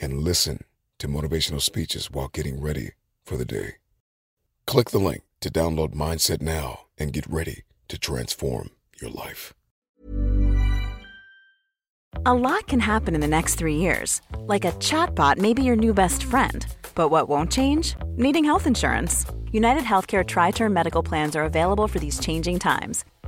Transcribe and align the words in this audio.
and 0.00 0.22
listen 0.22 0.64
to 0.98 1.08
motivational 1.08 1.60
speeches 1.60 2.10
while 2.10 2.28
getting 2.28 2.60
ready 2.60 2.90
for 3.24 3.36
the 3.36 3.44
day. 3.44 3.74
Click 4.66 4.90
the 4.90 4.98
link 4.98 5.22
to 5.40 5.50
download 5.50 5.94
Mindset 5.94 6.40
now 6.40 6.86
and 6.98 7.12
get 7.12 7.26
ready 7.26 7.62
to 7.88 7.98
transform 7.98 8.70
your 9.00 9.10
life. 9.10 9.54
A 12.26 12.34
lot 12.34 12.66
can 12.66 12.80
happen 12.80 13.14
in 13.14 13.20
the 13.20 13.28
next 13.28 13.54
three 13.54 13.76
years. 13.76 14.20
Like 14.40 14.64
a 14.64 14.72
chatbot 14.72 15.38
may 15.38 15.54
be 15.54 15.62
your 15.62 15.76
new 15.76 15.94
best 15.94 16.22
friend. 16.22 16.66
But 16.94 17.08
what 17.08 17.28
won't 17.28 17.50
change? 17.50 17.94
Needing 18.16 18.44
health 18.44 18.66
insurance. 18.66 19.24
United 19.52 19.84
Healthcare 19.84 20.26
Tri 20.26 20.50
Term 20.50 20.72
Medical 20.72 21.02
Plans 21.02 21.34
are 21.34 21.44
available 21.44 21.88
for 21.88 21.98
these 21.98 22.20
changing 22.20 22.58
times. 22.58 23.04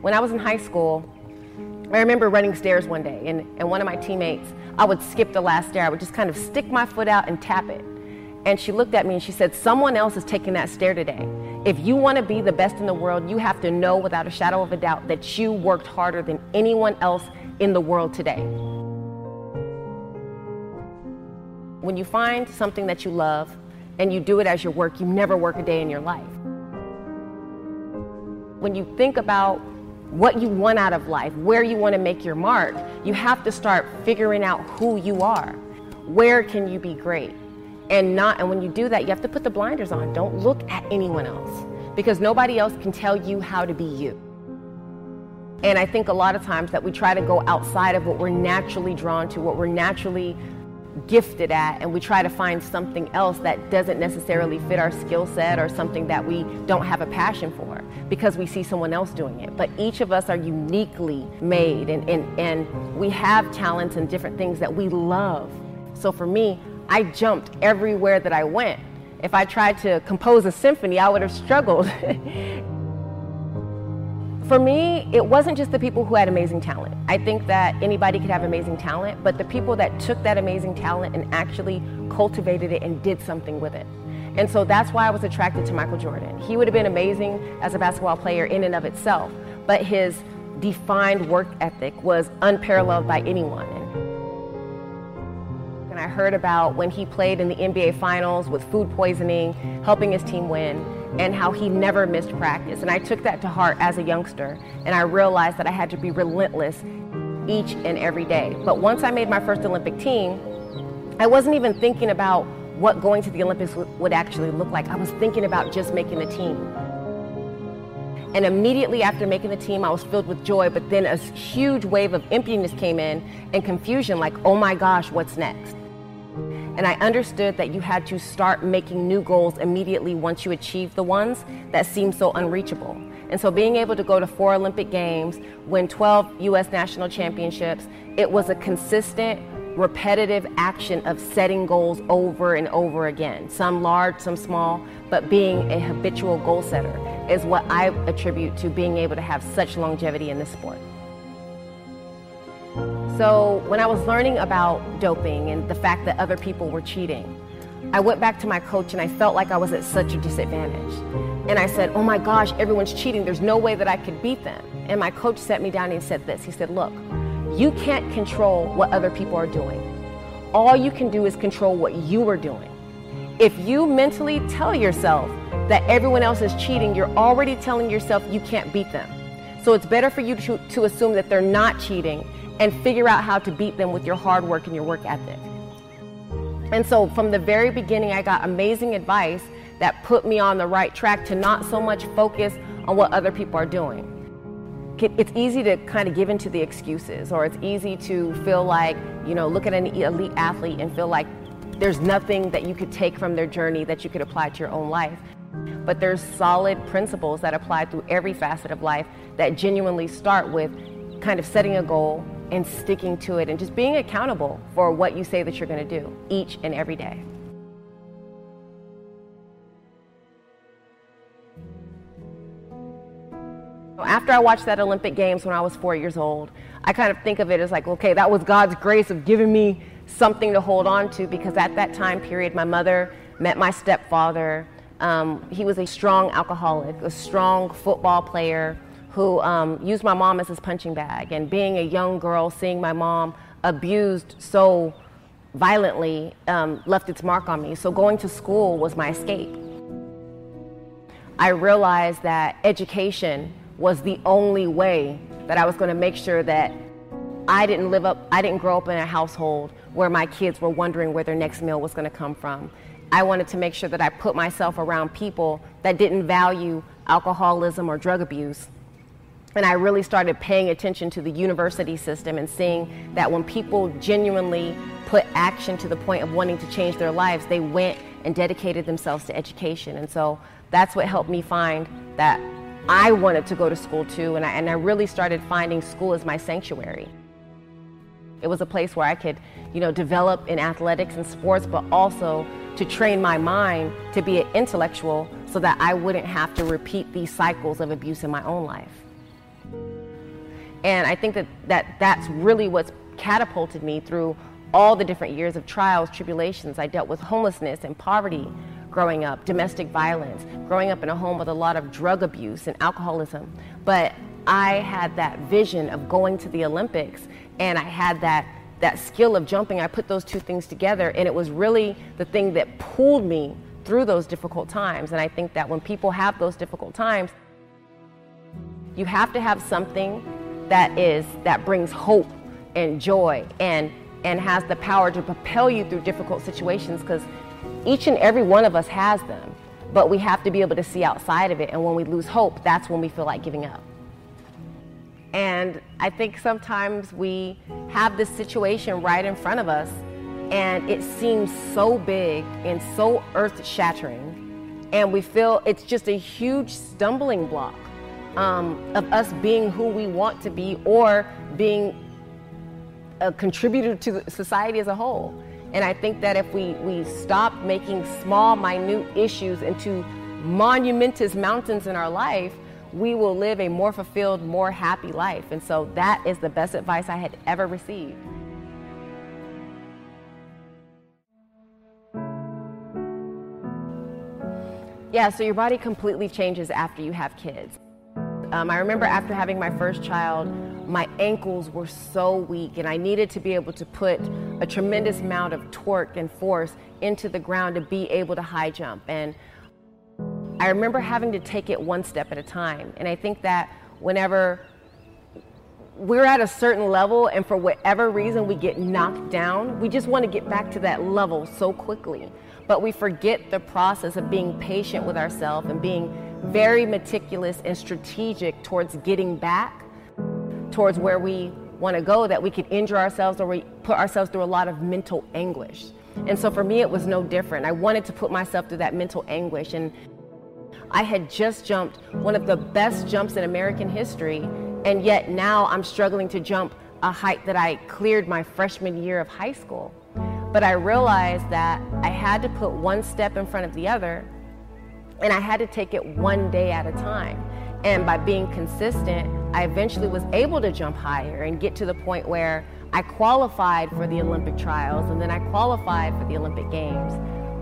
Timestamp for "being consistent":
448.18-449.28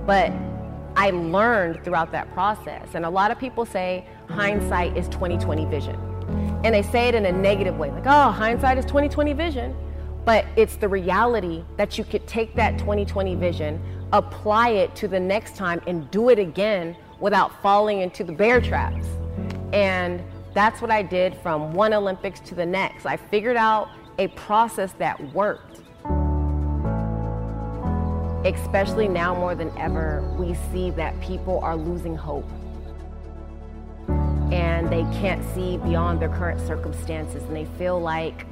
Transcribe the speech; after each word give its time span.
But 0.07 0.33
I 0.97 1.11
learned 1.11 1.85
throughout 1.85 2.11
that 2.13 2.33
process. 2.33 2.89
And 2.95 3.05
a 3.05 3.11
lot 3.11 3.31
of 3.31 3.39
people 3.39 3.65
say 3.65 4.07
hindsight 4.29 4.97
is 4.97 5.09
2020 5.09 5.67
vision. 5.67 5.97
And 6.65 6.75
they 6.75 6.83
say 6.83 7.09
it 7.09 7.15
in 7.15 7.27
a 7.27 7.33
negative 7.33 7.79
way, 7.79 7.91
like, 7.91 8.07
oh, 8.07 8.31
hindsight 8.31 8.79
is 8.79 8.85
2020 8.87 9.33
vision. 9.33 9.77
But 10.25 10.45
it's 10.57 10.77
the 10.77 10.89
reality 10.89 11.65
that 11.77 11.97
you 11.97 12.05
could 12.05 12.27
take 12.27 12.55
that 12.57 12.79
2020 12.79 13.35
vision, 13.37 13.81
apply 14.13 14.71
it 14.71 14.95
to 14.97 15.09
the 15.09 15.21
next 15.21 15.57
time, 15.57 15.81
and 15.87 16.11
do 16.11 16.31
it 16.31 16.39
again 16.39 16.97
without 17.21 17.61
falling 17.63 18.01
into 18.01 18.25
the 18.25 18.33
bear 18.33 18.61
traps. 18.61 19.07
And 19.73 20.23
that's 20.55 20.81
what 20.81 20.91
I 20.91 21.03
did 21.03 21.37
from 21.37 21.73
one 21.73 21.93
Olympics 21.93 22.41
to 22.41 22.55
the 22.55 22.67
next. 22.67 23.07
I 23.07 23.17
figured 23.17 23.57
out 23.57 23.89
a 24.19 24.29
process 24.29 24.93
that 24.95 25.21
worked. 25.35 25.81
Especially 28.45 29.09
now 29.09 29.35
more 29.35 29.55
than 29.55 29.77
ever, 29.77 30.35
we 30.39 30.55
see 30.73 30.91
that 30.93 31.21
people 31.21 31.59
are 31.61 31.77
losing 31.77 32.17
hope 32.17 32.49
and 34.53 34.89
they 34.91 35.03
can't 35.21 35.45
see 35.55 35.77
beyond 35.79 36.21
their 36.21 36.31
current 36.31 36.65
circumstances 36.67 37.43
and 37.45 37.55
they 37.55 37.67
feel 37.77 38.01
like 38.01 38.47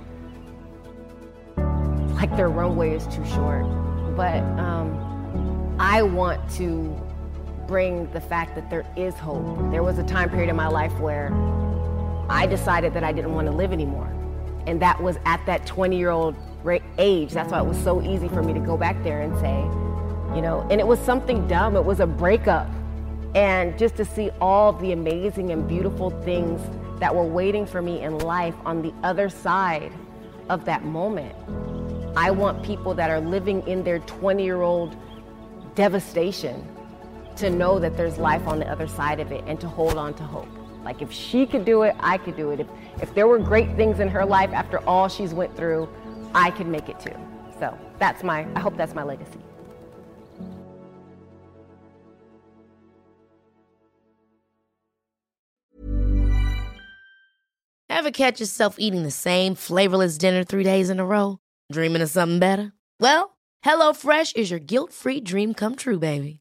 like 2.17 2.35
their 2.37 2.49
runway 2.49 2.95
is 2.95 3.07
too 3.07 3.25
short. 3.27 3.65
But 4.17 4.43
um, 4.59 5.77
I 5.79 6.03
want 6.03 6.49
to 6.53 6.95
bring 7.67 8.11
the 8.13 8.21
fact 8.21 8.55
that 8.55 8.71
there 8.71 8.87
is 8.97 9.15
hope. 9.15 9.71
There 9.71 9.83
was 9.83 9.99
a 9.99 10.05
time 10.05 10.31
period 10.31 10.49
in 10.49 10.57
my 10.57 10.69
life 10.69 10.97
where 11.01 11.33
I 12.29 12.47
decided 12.47 12.95
that 12.95 13.05
I 13.05 13.13
didn't 13.13 13.35
want 13.35 13.47
to 13.47 13.53
live 13.53 13.73
anymore. 13.73 14.13
And 14.67 14.81
that 14.83 15.01
was 15.01 15.17
at 15.25 15.45
that 15.47 15.67
20 15.67 15.97
year 15.97 16.11
old 16.11 16.35
age. 16.99 17.33
That's 17.33 17.53
why 17.53 17.61
it 17.61 17.67
was 17.67 17.79
so 17.83 18.03
easy 18.03 18.29
for 18.29 18.43
me 18.43 18.53
to 18.53 18.61
go 18.61 18.77
back 18.77 19.03
there 19.03 19.23
and 19.23 19.37
say, 19.39 19.61
you 20.35 20.43
know, 20.43 20.67
and 20.71 20.81
it 20.81 20.87
was 20.87 20.99
something 20.99 21.47
dumb. 21.47 21.77
It 21.77 21.85
was 21.85 22.01
a 22.01 22.07
breakup. 22.07 22.69
And 23.35 23.79
just 23.79 23.97
to 23.97 24.05
see 24.05 24.31
all 24.41 24.73
the 24.73 24.93
amazing 24.93 25.51
and 25.51 25.69
beautiful 25.69 26.11
things 26.23 26.61
that 27.01 27.15
were 27.15 27.25
waiting 27.25 27.67
for 27.67 27.83
me 27.83 28.03
in 28.03 28.19
life 28.19 28.55
on 28.65 28.83
the 28.83 28.93
other 29.03 29.29
side 29.29 29.93
of 30.49 30.65
that 30.65 30.85
moment. 30.85 31.35
I 32.17 32.31
want 32.31 32.65
people 32.65 32.95
that 32.95 33.11
are 33.11 33.21
living 33.21 33.67
in 33.69 33.85
their 33.85 33.99
20 34.01 34.43
year 34.43 34.63
old 34.63 34.97
devastation 35.75 36.67
to 37.37 37.51
know 37.51 37.79
that 37.79 37.97
there's 37.97 38.19
life 38.19 38.47
on 38.47 38.59
the 38.59 38.69
other 38.69 38.89
side 38.89 39.21
of 39.21 39.31
it 39.31 39.45
and 39.47 39.61
to 39.61 39.69
hold 39.69 39.97
on 39.97 40.15
to 40.15 40.23
hope. 40.23 40.49
Like 40.85 41.03
if 41.03 41.13
she 41.13 41.47
could 41.47 41.65
do 41.65 41.83
it, 41.83 41.95
I 42.01 42.17
could 42.19 42.37
do 42.37 42.51
it. 42.51 42.61
If, 42.61 42.67
if 43.03 43.15
there 43.15 43.27
were 43.27 43.39
great 43.39 43.75
things 43.77 44.01
in 44.01 44.09
her 44.09 44.25
life 44.25 44.51
after 44.53 44.79
all 44.89 45.09
she's 45.09 45.35
went 45.35 45.57
through, 45.57 45.89
I 46.35 46.51
could 46.51 46.67
make 46.67 46.89
it 46.89 47.01
too. 47.01 47.15
So 47.59 47.77
that's 47.99 48.23
my, 48.23 48.47
I 48.55 48.61
hope 48.61 48.77
that's 48.77 48.95
my 48.95 49.03
legacy. 49.03 49.41
Ever 57.89 58.11
catch 58.11 58.41
yourself 58.41 58.77
eating 58.79 59.03
the 59.03 59.11
same 59.11 59.55
flavorless 59.55 60.19
dinner 60.19 60.45
three 60.45 60.65
days 60.65 60.91
in 60.91 61.01
a 61.01 61.07
row? 61.07 61.39
Dreaming 61.73 62.03
of 62.03 62.11
something 62.11 62.39
better? 62.39 62.73
Well, 63.01 63.37
HelloFresh 63.65 64.37
is 64.37 64.51
your 64.51 64.61
guilt-free 64.61 65.21
dream 65.23 65.55
come 65.55 65.75
true, 65.75 65.99
baby. 65.99 66.41